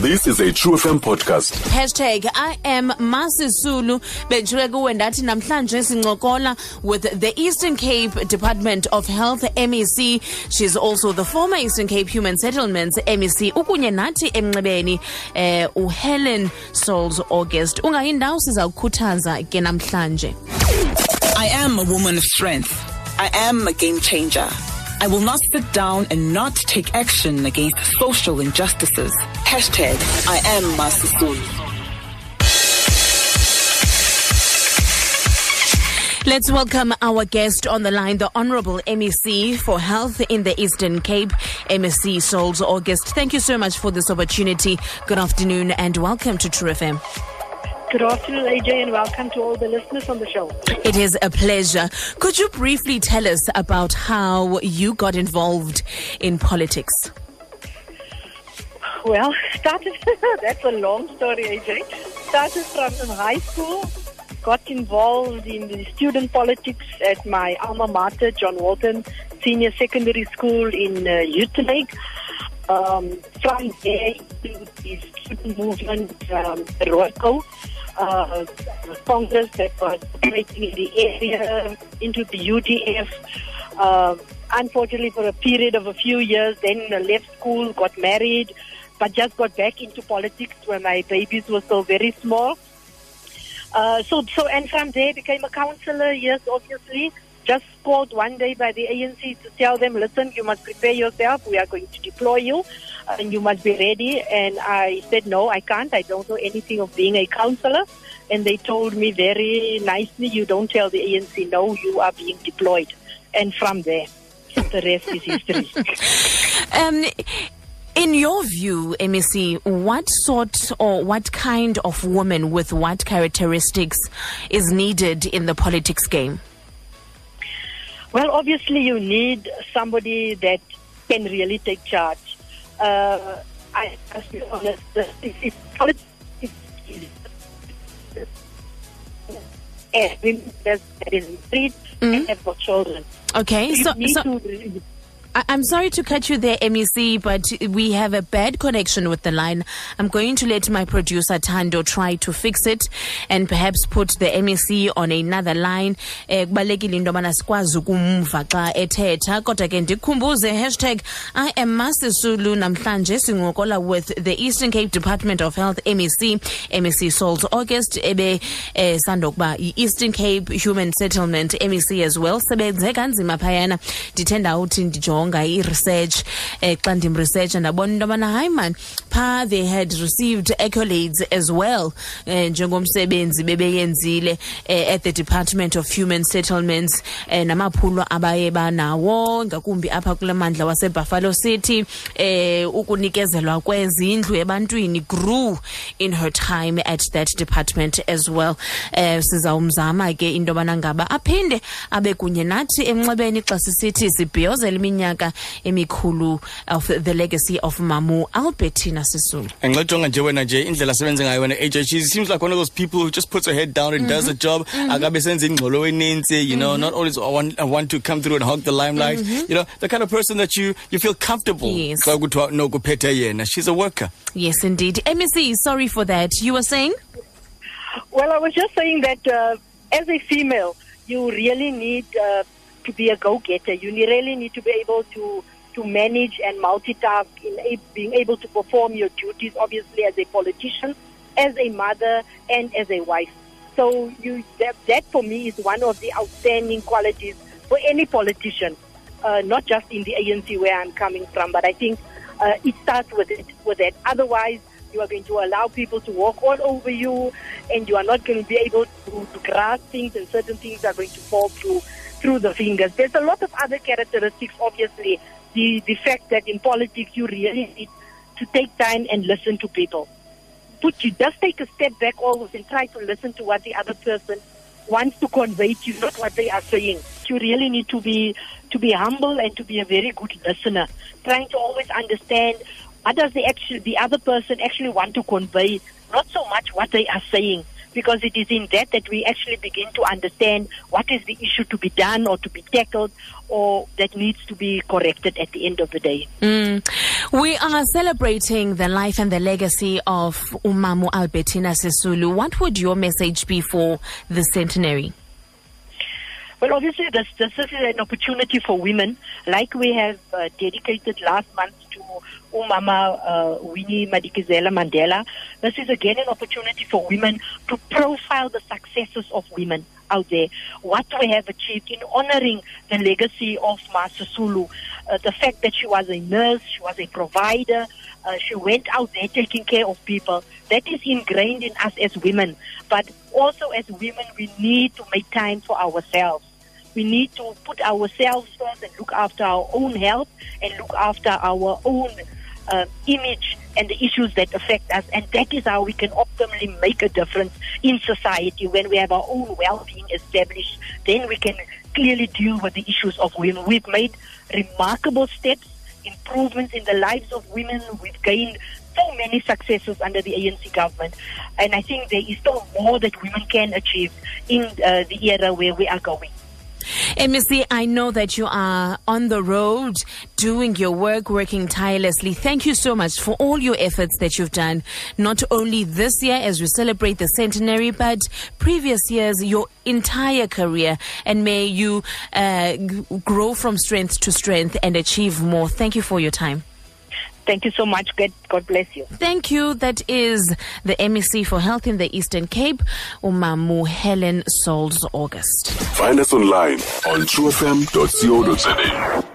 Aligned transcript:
This 0.00 0.26
is 0.26 0.40
a 0.40 0.50
True 0.52 0.76
FM 0.76 0.98
podcast. 1.00 1.52
Hashtag 1.68 2.26
I 2.34 2.56
am 2.64 2.88
Masisulu. 2.98 4.00
Bejule 4.28 4.68
kuwe 4.68 4.94
ndathi 4.94 5.22
namhlanje 5.22 5.82
sincokola 5.82 6.56
with 6.82 7.02
the 7.20 7.38
Eastern 7.40 7.76
Cape 7.76 8.26
Department 8.28 8.86
of 8.92 9.06
Health 9.06 9.42
MEC. 9.56 10.22
She's 10.50 10.76
also 10.76 11.12
the 11.12 11.24
former 11.24 11.56
Eastern 11.56 11.86
Cape 11.86 12.08
Human 12.08 12.36
Settlements 12.38 12.98
MEC. 13.06 13.52
Ukunye 13.54 13.90
nathi 13.90 14.30
emnxebeni 14.32 15.00
eh 15.34 15.68
uHelen 15.76 16.50
Sauls 16.72 17.20
August. 17.30 17.80
Ungayindawo 17.82 18.38
sizawukhuthaza 18.40 19.42
ke 19.50 19.60
namhlanje. 19.60 20.34
I 21.36 21.46
am 21.46 21.78
a 21.78 21.84
woman 21.84 22.16
of 22.16 22.24
strength. 22.24 22.72
I 23.18 23.28
am 23.34 23.66
a 23.68 23.72
game 23.72 24.00
changer. 24.00 24.48
I 25.02 25.06
will 25.06 25.20
not 25.20 25.40
sit 25.50 25.72
down 25.72 26.06
and 26.10 26.34
not 26.34 26.54
take 26.56 26.94
action 26.94 27.46
against 27.46 27.76
social 27.98 28.38
injustices. 28.40 29.12
Hashtag 29.50 29.96
I 30.28 30.36
am 30.46 30.62
Masisulu. 30.78 31.34
Let's 36.24 36.52
welcome 36.52 36.94
our 37.02 37.24
guest 37.24 37.66
on 37.66 37.82
the 37.82 37.90
line, 37.90 38.18
the 38.18 38.30
Honorable 38.36 38.78
MEC 38.86 39.56
for 39.58 39.80
Health 39.80 40.20
in 40.28 40.44
the 40.44 40.54
Eastern 40.60 41.00
Cape, 41.00 41.30
MEC 41.68 42.22
Sauls 42.22 42.62
August. 42.62 43.08
Thank 43.08 43.32
you 43.32 43.40
so 43.40 43.58
much 43.58 43.76
for 43.76 43.90
this 43.90 44.08
opportunity. 44.08 44.78
Good 45.08 45.18
afternoon 45.18 45.72
and 45.72 45.96
welcome 45.96 46.38
to 46.38 46.48
True 46.48 46.70
FM. 46.70 47.00
Good 47.90 48.02
afternoon, 48.02 48.44
AJ, 48.44 48.84
and 48.84 48.92
welcome 48.92 49.30
to 49.30 49.40
all 49.40 49.56
the 49.56 49.66
listeners 49.66 50.08
on 50.08 50.20
the 50.20 50.30
show. 50.30 50.48
It 50.84 50.96
is 50.96 51.18
a 51.22 51.28
pleasure. 51.28 51.88
Could 52.20 52.38
you 52.38 52.48
briefly 52.50 53.00
tell 53.00 53.26
us 53.26 53.48
about 53.56 53.94
how 53.94 54.60
you 54.60 54.94
got 54.94 55.16
involved 55.16 55.82
in 56.20 56.38
politics? 56.38 56.94
Well, 59.04 59.34
started, 59.54 59.94
that's 60.42 60.64
a 60.64 60.72
long 60.72 61.14
story, 61.16 61.44
AJ. 61.44 61.84
Started 62.28 62.64
from 62.64 63.16
high 63.16 63.38
school, 63.38 63.84
got 64.42 64.60
involved 64.70 65.46
in 65.46 65.68
the 65.68 65.84
student 65.96 66.32
politics 66.32 66.84
at 67.04 67.24
my 67.24 67.56
alma 67.62 67.88
mater, 67.88 68.30
John 68.30 68.56
Walton 68.56 69.04
Senior 69.42 69.72
Secondary 69.72 70.24
School 70.24 70.66
in 70.66 71.06
uh. 71.06 71.94
Um, 72.68 73.18
from 73.42 73.72
there, 73.82 74.14
the 74.42 75.00
student 75.24 75.58
movement, 75.58 76.30
um, 76.30 76.64
ROICO, 76.86 77.42
uh, 77.96 78.44
Congress 79.06 79.50
that 79.56 79.72
was 79.80 80.00
operating 80.14 80.64
in 80.64 80.74
the 80.74 80.90
area, 80.96 81.76
into 82.00 82.24
the 82.24 82.38
UDF. 82.38 83.08
Uh, 83.76 84.16
unfortunately, 84.52 85.10
for 85.10 85.26
a 85.26 85.32
period 85.32 85.74
of 85.74 85.86
a 85.86 85.94
few 85.94 86.18
years, 86.18 86.56
then 86.62 86.78
left 87.06 87.26
school, 87.38 87.72
got 87.72 87.96
married, 87.98 88.52
but 89.00 89.12
just 89.12 89.34
got 89.36 89.56
back 89.56 89.82
into 89.82 90.02
politics 90.02 90.54
when 90.66 90.82
my 90.82 91.02
babies 91.08 91.48
were 91.48 91.62
still 91.62 91.82
very 91.82 92.12
small. 92.20 92.56
Uh, 93.72 94.02
so, 94.02 94.22
so, 94.34 94.46
and 94.46 94.68
from 94.68 94.90
there 94.90 95.14
became 95.14 95.42
a 95.42 95.48
councillor. 95.48 96.12
Yes, 96.12 96.40
obviously, 96.52 97.10
just 97.44 97.64
called 97.82 98.12
one 98.12 98.36
day 98.36 98.52
by 98.52 98.72
the 98.72 98.86
ANC 98.90 99.40
to 99.42 99.50
tell 99.56 99.78
them, 99.78 99.94
listen, 99.94 100.32
you 100.36 100.44
must 100.44 100.62
prepare 100.62 100.92
yourself. 100.92 101.48
We 101.48 101.56
are 101.56 101.64
going 101.66 101.86
to 101.86 102.00
deploy 102.02 102.36
you, 102.36 102.62
and 103.08 103.32
you 103.32 103.40
must 103.40 103.64
be 103.64 103.72
ready. 103.72 104.20
And 104.20 104.58
I 104.60 105.00
said, 105.08 105.26
no, 105.26 105.48
I 105.48 105.60
can't. 105.60 105.92
I 105.94 106.02
don't 106.02 106.28
know 106.28 106.36
anything 106.36 106.80
of 106.80 106.94
being 106.94 107.16
a 107.16 107.26
councillor. 107.26 107.84
And 108.30 108.44
they 108.44 108.58
told 108.58 108.94
me 108.94 109.12
very 109.12 109.80
nicely, 109.82 110.26
you 110.26 110.44
don't 110.44 110.70
tell 110.70 110.90
the 110.90 111.00
ANC, 111.00 111.50
no, 111.50 111.72
you 111.74 112.00
are 112.00 112.12
being 112.12 112.36
deployed. 112.44 112.92
And 113.32 113.54
from 113.54 113.80
there, 113.82 114.06
the 114.54 114.82
rest 114.84 115.08
is 115.08 115.22
history. 115.22 115.70
Um, 116.72 117.04
in 117.94 118.14
your 118.14 118.44
view, 118.44 118.96
MEC, 119.00 119.60
what 119.64 120.08
sort 120.08 120.72
or 120.78 121.04
what 121.04 121.32
kind 121.32 121.78
of 121.84 122.04
woman 122.04 122.50
with 122.50 122.72
what 122.72 123.04
characteristics 123.04 123.98
is 124.48 124.70
needed 124.72 125.26
in 125.26 125.46
the 125.46 125.54
politics 125.54 126.06
game? 126.06 126.40
Well, 128.12 128.30
obviously, 128.30 128.80
you 128.80 128.98
need 128.98 129.48
somebody 129.72 130.34
that 130.34 130.60
can 131.08 131.24
really 131.24 131.58
take 131.58 131.84
charge. 131.84 132.36
Uh, 132.78 133.36
I 133.74 133.96
must 134.14 134.32
be 134.32 134.42
honest, 134.42 134.82
it's, 135.22 135.56
politics. 135.74 136.06
And 139.92 140.16
women 140.22 140.52
that 140.64 140.80
is 141.12 141.28
married 141.50 141.74
and 142.00 142.28
have 142.28 142.44
got 142.44 142.58
children. 142.58 143.04
Okay, 143.34 143.70
You 143.70 143.76
so, 143.76 143.92
so 144.14 144.38
to 144.38 144.82
I- 145.32 145.44
I'm 145.48 145.62
sorry 145.62 145.90
to 145.90 146.02
cut 146.02 146.28
you 146.28 146.38
there, 146.38 146.58
MEC, 146.60 147.22
but 147.22 147.44
we 147.68 147.92
have 147.92 148.14
a 148.14 148.22
bad 148.22 148.58
connection 148.58 149.08
with 149.08 149.22
the 149.22 149.30
line. 149.30 149.64
I'm 149.96 150.08
going 150.08 150.34
to 150.36 150.46
let 150.46 150.68
my 150.68 150.84
producer 150.84 151.38
Tando 151.38 151.82
try 151.84 152.16
to 152.16 152.32
fix 152.32 152.66
it 152.66 152.88
and 153.28 153.48
perhaps 153.48 153.86
put 153.86 154.08
the 154.18 154.26
MEC 154.26 154.90
on 154.96 155.12
another 155.12 155.54
line. 155.54 155.96
Eh, 156.28 156.46
kubalulekile 156.46 156.94
into 156.96 157.12
yobana 157.12 157.32
sikwazi 157.32 157.78
ukumva 157.78 158.44
xa 158.48 158.72
ethetha. 158.74 159.40
Kodwa 159.42 159.68
ke 159.68 160.50
hashtag 160.52 161.00
I 161.36 161.52
am 161.56 161.78
Masisulu. 161.78 162.56
Namhlanje 162.56 163.20
sincokola 163.20 163.80
with 163.80 164.06
the 164.16 164.34
Eastern 164.42 164.72
Cape 164.72 164.90
Department 164.90 165.40
of 165.40 165.54
Health 165.54 165.78
MEC 165.86 166.40
MEC 166.72 167.12
Sauls 167.12 167.44
August 167.52 167.98
ebe 168.02 168.40
eh, 168.74 168.98
sandokuba 169.06 169.56
i-Eastern 169.60 170.10
Cape 170.10 170.48
Human 170.48 170.92
Settlement 170.92 171.54
MEC 171.60 172.02
as 172.04 172.18
well. 172.18 172.40
Sebenze 172.40 172.92
kanzima 172.92 173.38
phayana. 173.38 173.78
Ndithe 174.14 174.38
ndawuthi 174.38 174.84
ndijonga 175.26 175.44
i-research 175.44 176.24
um 176.62 176.76
xa 176.76 176.94
ndimresearcha 176.94 177.60
ndabona 177.60 177.92
into 177.92 178.04
yobana 178.04 178.32
hayi 178.32 178.48
man 178.48 178.74
phaa 179.10 179.46
they 179.46 179.66
had 179.66 179.92
received 179.92 180.54
accolades 180.58 181.22
as 181.30 181.50
well 181.50 181.92
um 182.26 182.34
njengomsebenzi 182.50 183.44
bebeyenzile 183.44 184.38
um 184.68 184.94
at 184.94 185.02
the 185.02 185.12
department 185.12 185.76
of 185.76 185.96
human 185.96 186.24
settlements 186.24 187.02
um 187.32 187.46
namaphulo 187.46 188.04
abaye 188.10 188.50
banawo 188.50 189.44
ngakumbi 189.44 189.90
apha 189.90 190.14
kule 190.14 190.32
mandla 190.32 190.66
wasebuffalo 190.66 191.32
city 191.32 191.84
um 192.18 192.74
ukunikezelwa 192.74 193.60
kwezindlu 193.60 194.36
ebantwini 194.36 195.00
grew 195.00 195.58
in 195.98 196.12
her 196.14 196.32
time 196.32 196.82
at 196.84 197.02
that 197.12 197.28
department 197.36 198.00
as 198.08 198.28
well. 198.28 198.56
Um 198.96 199.22
sizawumzama 199.22 200.14
ke 200.14 200.34
into 200.34 200.52
yobana 200.52 200.76
ngaba 200.76 201.10
aphinde 201.10 201.60
abe 201.90 202.14
kunye 202.14 202.44
nathi 202.44 202.82
emnxebeni 202.84 203.42
xa 203.42 203.58
sisithi 203.58 204.10
sibhiyozela 204.10 204.76
iminyaka 204.76 205.09
emikhulu 205.64 206.40
of 206.68 206.86
the 206.86 207.14
legacy 207.14 207.58
of 207.60 207.78
mamu 207.78 208.26
albertina 208.32 209.04
sisulu. 209.04 209.50
And 209.62 209.74
ngijonga 209.76 210.08
nje 210.08 210.20
wena 210.20 210.44
nje 210.44 210.62
indlela 210.62 210.92
asebenze 210.92 211.24
ngayo 211.24 211.40
wena 211.40 211.54
AJ 211.60 211.84
she 211.86 212.00
seems 212.00 212.28
like 212.28 212.42
one 212.42 212.52
of 212.52 212.58
those 212.58 212.70
people 212.70 213.00
who 213.00 213.10
just 213.10 213.30
puts 213.30 213.46
her 213.46 213.54
head 213.54 213.74
down 213.74 213.94
and 213.94 214.08
does 214.08 214.26
the 214.26 214.34
job. 214.34 214.66
Akabe 214.90 215.20
senza 215.20 215.46
ingxolo 215.46 215.86
enintsi 215.88 216.48
you 216.48 216.56
know 216.56 216.76
not 216.76 216.92
always 216.94 217.16
I 217.18 217.26
want, 217.28 217.58
I 217.60 217.64
want 217.64 217.90
to 217.90 218.00
come 218.00 218.22
through 218.22 218.36
and 218.36 218.44
hog 218.44 218.62
the 218.62 218.72
limelight. 218.72 219.18
You 219.48 219.54
know 219.54 219.64
the 219.80 219.88
kind 219.88 220.02
of 220.02 220.10
person 220.10 220.36
that 220.38 220.56
you 220.56 220.74
you 220.90 220.98
feel 220.98 221.14
comfortable 221.14 221.70
Yes. 221.70 222.04
xa 222.04 222.18
kuthiwa 222.18 222.50
no 222.52 222.68
kuphethe 222.68 223.10
yena. 223.16 223.44
She's 223.46 223.68
a 223.68 223.74
worker. 223.74 224.10
Yes 224.34 224.64
indeed. 224.64 225.02
Mec 225.06 225.28
sorry 225.56 225.88
for 225.88 226.04
that. 226.04 226.30
You 226.40 226.54
were 226.54 226.62
saying? 226.62 226.94
Well, 228.10 228.32
I 228.32 228.38
was 228.38 228.54
just 228.54 228.74
saying 228.74 229.00
that 229.02 229.26
uh, 229.26 229.56
as 229.92 230.08
a 230.08 230.18
female, 230.20 230.76
you 231.06 231.30
really 231.30 231.70
need 231.72 232.04
uh, 232.16 232.44
to 232.90 232.96
be 232.96 233.10
a 233.10 233.16
go-getter. 233.16 233.74
You 233.74 233.92
really 233.92 234.34
need 234.34 234.54
to 234.54 234.62
be 234.62 234.74
able 234.80 235.04
to 235.14 235.44
to 235.74 235.84
manage 235.84 236.40
and 236.44 236.58
multitask 236.58 237.28
in 237.44 237.56
a, 237.60 237.78
being 237.94 238.12
able 238.14 238.36
to 238.36 238.48
perform 238.48 238.92
your 238.92 239.08
duties, 239.10 239.52
obviously 239.56 240.04
as 240.04 240.18
a 240.18 240.24
politician, 240.24 240.96
as 241.36 241.56
a 241.56 241.68
mother, 241.68 242.22
and 242.48 242.74
as 242.74 242.90
a 242.90 243.00
wife. 243.02 243.30
So 243.76 244.12
you 244.20 244.42
that, 244.58 244.74
that 244.88 245.04
for 245.06 245.22
me 245.22 245.46
is 245.48 245.56
one 245.58 245.82
of 245.84 246.00
the 246.00 246.12
outstanding 246.14 246.82
qualities 246.82 247.36
for 247.68 247.78
any 247.84 248.04
politician, 248.04 248.76
uh, 249.22 249.42
not 249.44 249.64
just 249.64 249.86
in 249.92 250.02
the 250.02 250.16
ANC 250.18 250.58
where 250.60 250.80
I'm 250.80 250.90
coming 250.92 251.26
from, 251.26 251.52
but 251.52 251.64
I 251.64 251.72
think 251.72 252.00
uh, 252.40 252.54
it 252.64 252.74
starts 252.82 253.12
with 253.12 253.30
it 253.30 253.46
with 253.64 253.78
that. 253.78 253.94
Otherwise, 254.04 254.60
you 254.92 255.00
are 255.00 255.06
going 255.06 255.24
to 255.24 255.38
allow 255.38 255.68
people 255.68 256.00
to 256.02 256.10
walk 256.10 256.42
all 256.42 256.56
over 256.62 256.90
you, 256.90 257.32
and 257.72 257.88
you 257.88 257.96
are 257.96 258.04
not 258.04 258.24
going 258.24 258.42
to 258.42 258.48
be 258.48 258.56
able 258.56 258.84
to, 258.84 259.26
to 259.32 259.38
grasp 259.44 259.84
things, 259.86 260.16
and 260.16 260.28
certain 260.28 260.56
things 260.56 260.84
are 260.84 260.94
going 260.94 261.08
to 261.10 261.20
fall 261.20 261.48
through 261.48 261.80
through 262.20 262.38
the 262.38 262.52
fingers. 262.52 262.94
There's 262.96 263.14
a 263.14 263.20
lot 263.20 263.42
of 263.42 263.52
other 263.62 263.78
characteristics, 263.78 264.54
obviously. 264.60 265.20
The 265.54 265.82
the 265.86 265.94
fact 265.96 266.30
that 266.30 266.46
in 266.46 266.58
politics 266.60 267.12
you 267.14 267.26
really 267.26 267.72
need 267.76 267.88
to 268.38 268.46
take 268.46 268.76
time 268.78 269.06
and 269.10 269.26
listen 269.26 269.58
to 269.58 269.68
people. 269.68 270.08
But 270.82 271.04
you 271.04 271.10
just 271.10 271.40
take 271.40 271.60
a 271.60 271.66
step 271.66 271.92
back 272.00 272.20
always 272.22 272.54
and 272.54 272.66
try 272.68 272.86
to 272.86 272.98
listen 273.00 273.32
to 273.34 273.44
what 273.44 273.62
the 273.64 273.74
other 273.74 273.94
person 273.94 274.40
wants 274.88 275.18
to 275.20 275.28
convey 275.28 275.74
to 275.74 275.92
you, 275.92 276.00
not 276.00 276.18
what 276.18 276.34
they 276.34 276.50
are 276.50 276.62
saying. 276.62 277.00
You 277.28 277.38
really 277.38 277.68
need 277.68 277.88
to 277.88 278.00
be 278.00 278.34
to 278.70 278.78
be 278.78 278.92
humble 278.92 279.38
and 279.38 279.56
to 279.56 279.64
be 279.64 279.80
a 279.80 279.84
very 279.84 280.10
good 280.12 280.32
listener, 280.46 280.86
trying 281.24 281.48
to 281.48 281.58
always 281.58 281.88
understand 281.90 282.56
what 283.02 283.16
does 283.16 283.32
the 283.32 283.80
the 283.84 283.98
other 283.98 284.18
person 284.18 284.60
actually 284.60 284.90
want 284.90 285.14
to 285.14 285.22
convey, 285.22 285.80
not 286.12 286.26
so 286.28 286.44
much 286.48 286.74
what 286.74 286.90
they 286.90 287.06
are 287.06 287.22
saying. 287.30 287.64
because 287.92 288.22
it 288.22 288.36
is 288.36 288.46
in 288.50 288.68
that 288.72 288.90
that 288.92 289.08
we 289.08 289.24
actually 289.24 289.56
begin 289.56 289.90
to 289.94 290.02
understand 290.04 290.68
what 290.90 291.06
is 291.10 291.24
the 291.24 291.36
issue 291.40 291.64
to 291.64 291.78
be 291.78 291.88
done 291.90 292.26
or 292.26 292.38
to 292.38 292.48
be 292.50 292.62
tackled 292.72 293.10
or 293.48 293.88
that 293.98 294.14
needs 294.16 294.44
to 294.46 294.54
be 294.54 294.82
corrected 294.88 295.36
at 295.38 295.50
the 295.52 295.66
end 295.66 295.80
of 295.80 295.90
the 295.90 296.00
day. 296.00 296.26
Mm. 296.40 296.86
We 297.32 297.56
are 297.56 297.84
celebrating 297.92 298.76
the 298.76 298.88
life 298.88 299.18
and 299.18 299.30
the 299.30 299.40
legacy 299.40 300.00
of 300.06 300.36
Umamu 300.64 301.08
Albertina 301.12 301.70
Sisulu. 301.70 302.32
What 302.34 302.60
would 302.60 302.78
your 302.78 302.94
message 302.94 303.46
be 303.46 303.60
for 303.60 303.98
the 304.28 304.42
centenary? 304.42 305.12
Well, 306.60 306.74
obviously, 306.74 307.08
this, 307.10 307.26
this 307.38 307.52
is 307.58 307.70
an 307.72 308.00
opportunity 308.00 308.58
for 308.60 308.78
women, 308.78 309.16
like 309.46 309.72
we 309.72 309.94
have 309.94 310.18
uh, 310.34 310.50
dedicated 310.58 311.18
last 311.22 311.46
month 311.56 311.74
to 311.92 312.00
Umama 312.52 313.18
uh, 313.24 313.58
Winnie 313.62 314.06
Madikizela 314.06 314.68
Mandela. 314.68 315.24
This 315.62 315.78
is 315.78 315.88
again 315.88 316.18
an 316.18 316.28
opportunity 316.28 316.84
for 316.84 317.06
women 317.08 317.40
to 317.68 317.78
profile 317.88 318.50
the 318.50 318.60
successes 318.68 319.24
of 319.32 319.50
women 319.56 319.86
out 320.10 320.28
there, 320.28 320.48
what 320.82 321.06
we 321.18 321.28
have 321.30 321.48
achieved 321.48 321.90
in 321.90 322.00
honoring 322.14 322.60
the 322.90 322.98
legacy 322.98 323.56
of 323.56 323.80
Ma 323.94 324.08
Sisulu, 324.08 324.68
uh, 325.10 325.16
the 325.18 325.32
fact 325.32 325.62
that 325.62 325.74
she 325.74 325.86
was 325.86 326.10
a 326.10 326.20
nurse, 326.20 326.60
she 326.62 326.82
was 326.82 326.98
a 326.98 327.06
provider, 327.06 327.86
uh, 328.26 328.36
she 328.36 328.54
went 328.54 328.86
out 328.92 329.10
there 329.14 329.28
taking 329.28 329.64
care 329.64 329.86
of 329.86 330.04
people. 330.04 330.44
That 330.68 330.86
is 330.88 331.00
ingrained 331.04 331.62
in 331.62 331.72
us 331.82 331.94
as 332.02 332.18
women. 332.18 332.56
But 332.90 333.10
also 333.32 333.70
as 333.70 333.88
women, 333.88 334.26
we 334.36 334.50
need 334.58 334.94
to 334.96 335.04
make 335.14 335.30
time 335.30 335.62
for 335.62 335.78
ourselves. 335.80 336.44
We 337.00 337.04
need 337.04 337.32
to 337.36 337.54
put 337.64 337.80
ourselves 337.80 338.50
first 338.58 338.82
and 338.82 338.92
look 338.98 339.10
after 339.14 339.42
our 339.42 339.66
own 339.72 339.94
health 339.96 340.28
and 340.60 340.70
look 340.76 340.92
after 340.92 341.30
our 341.30 341.80
own 341.82 342.10
uh, 342.68 342.84
image 343.06 343.56
and 343.74 343.88
the 343.88 344.04
issues 344.04 344.34
that 344.34 344.52
affect 344.52 344.90
us. 344.90 345.06
And 345.14 345.24
that 345.32 345.54
is 345.54 345.64
how 345.64 345.82
we 345.82 345.94
can 345.94 346.10
optimally 346.10 346.78
make 346.82 347.00
a 347.00 347.08
difference 347.08 347.54
in 347.82 348.00
society. 348.00 348.66
When 348.66 348.90
we 348.90 348.98
have 348.98 349.12
our 349.12 349.24
own 349.26 349.56
well-being 349.56 350.04
established, 350.14 350.78
then 351.06 351.26
we 351.26 351.36
can 351.36 351.56
clearly 351.94 352.26
deal 352.26 352.60
with 352.60 352.74
the 352.74 352.84
issues 352.86 353.18
of 353.18 353.32
women. 353.38 353.64
We've 353.64 353.88
made 353.88 354.14
remarkable 354.52 355.26
steps, 355.26 355.66
improvements 356.04 356.74
in 356.74 356.84
the 356.84 356.98
lives 356.98 357.32
of 357.32 357.48
women. 357.48 357.80
We've 358.02 358.22
gained 358.22 358.58
so 358.94 359.14
many 359.14 359.40
successes 359.40 359.98
under 360.02 360.20
the 360.20 360.32
ANC 360.32 360.70
government. 360.74 361.14
And 361.56 361.74
I 361.74 361.80
think 361.80 362.10
there 362.10 362.20
is 362.28 362.36
still 362.40 362.66
more 362.78 362.98
that 362.98 363.22
women 363.22 363.46
can 363.48 363.72
achieve 363.72 364.12
in 364.50 364.64
uh, 364.84 365.04
the 365.08 365.18
era 365.30 365.54
where 365.54 365.74
we 365.74 365.88
are 365.88 366.00
going. 366.00 366.28
MEC, 367.16 367.64
I 367.70 367.86
know 367.86 368.10
that 368.10 368.38
you 368.38 368.46
are 368.46 368.98
on 369.06 369.28
the 369.28 369.42
road 369.42 369.96
doing 370.36 370.76
your 370.76 370.92
work, 370.92 371.30
working 371.30 371.68
tirelessly. 371.68 372.34
Thank 372.34 372.66
you 372.66 372.74
so 372.74 372.94
much 372.94 373.20
for 373.20 373.34
all 373.34 373.58
your 373.58 373.76
efforts 373.78 374.16
that 374.18 374.38
you've 374.38 374.52
done, 374.52 374.82
not 375.18 375.42
only 375.50 375.84
this 375.84 376.22
year 376.22 376.36
as 376.36 376.60
we 376.60 376.66
celebrate 376.66 377.18
the 377.18 377.26
centenary, 377.28 377.90
but 377.90 378.18
previous 378.58 379.10
years, 379.10 379.42
your 379.42 379.66
entire 379.84 380.46
career. 380.46 380.98
And 381.24 381.44
may 381.44 381.66
you 381.66 382.02
uh, 382.32 382.76
grow 383.24 383.54
from 383.54 383.76
strength 383.78 384.20
to 384.20 384.32
strength 384.32 384.76
and 384.82 384.96
achieve 384.96 385.42
more. 385.42 385.68
Thank 385.68 385.96
you 385.96 386.02
for 386.02 386.20
your 386.20 386.30
time. 386.30 386.64
Thank 387.46 387.64
you 387.64 387.70
so 387.72 387.84
much. 387.86 388.14
God, 388.16 388.32
God 388.48 388.66
bless 388.66 388.96
you. 388.96 389.04
Thank 389.06 389.50
you. 389.50 389.74
That 389.74 390.02
is 390.08 390.54
the 390.84 390.96
MEC 390.96 391.46
for 391.46 391.60
Health 391.60 391.86
in 391.86 391.98
the 391.98 392.16
Eastern 392.16 392.46
Cape, 392.46 392.82
Umamu 393.22 393.86
Helen 393.86 394.42
Sauls 394.46 395.06
August. 395.12 395.72
Find 395.72 396.18
us 396.20 396.32
online 396.32 396.80
on 397.06 397.26
truefm.co.za. 397.26 399.29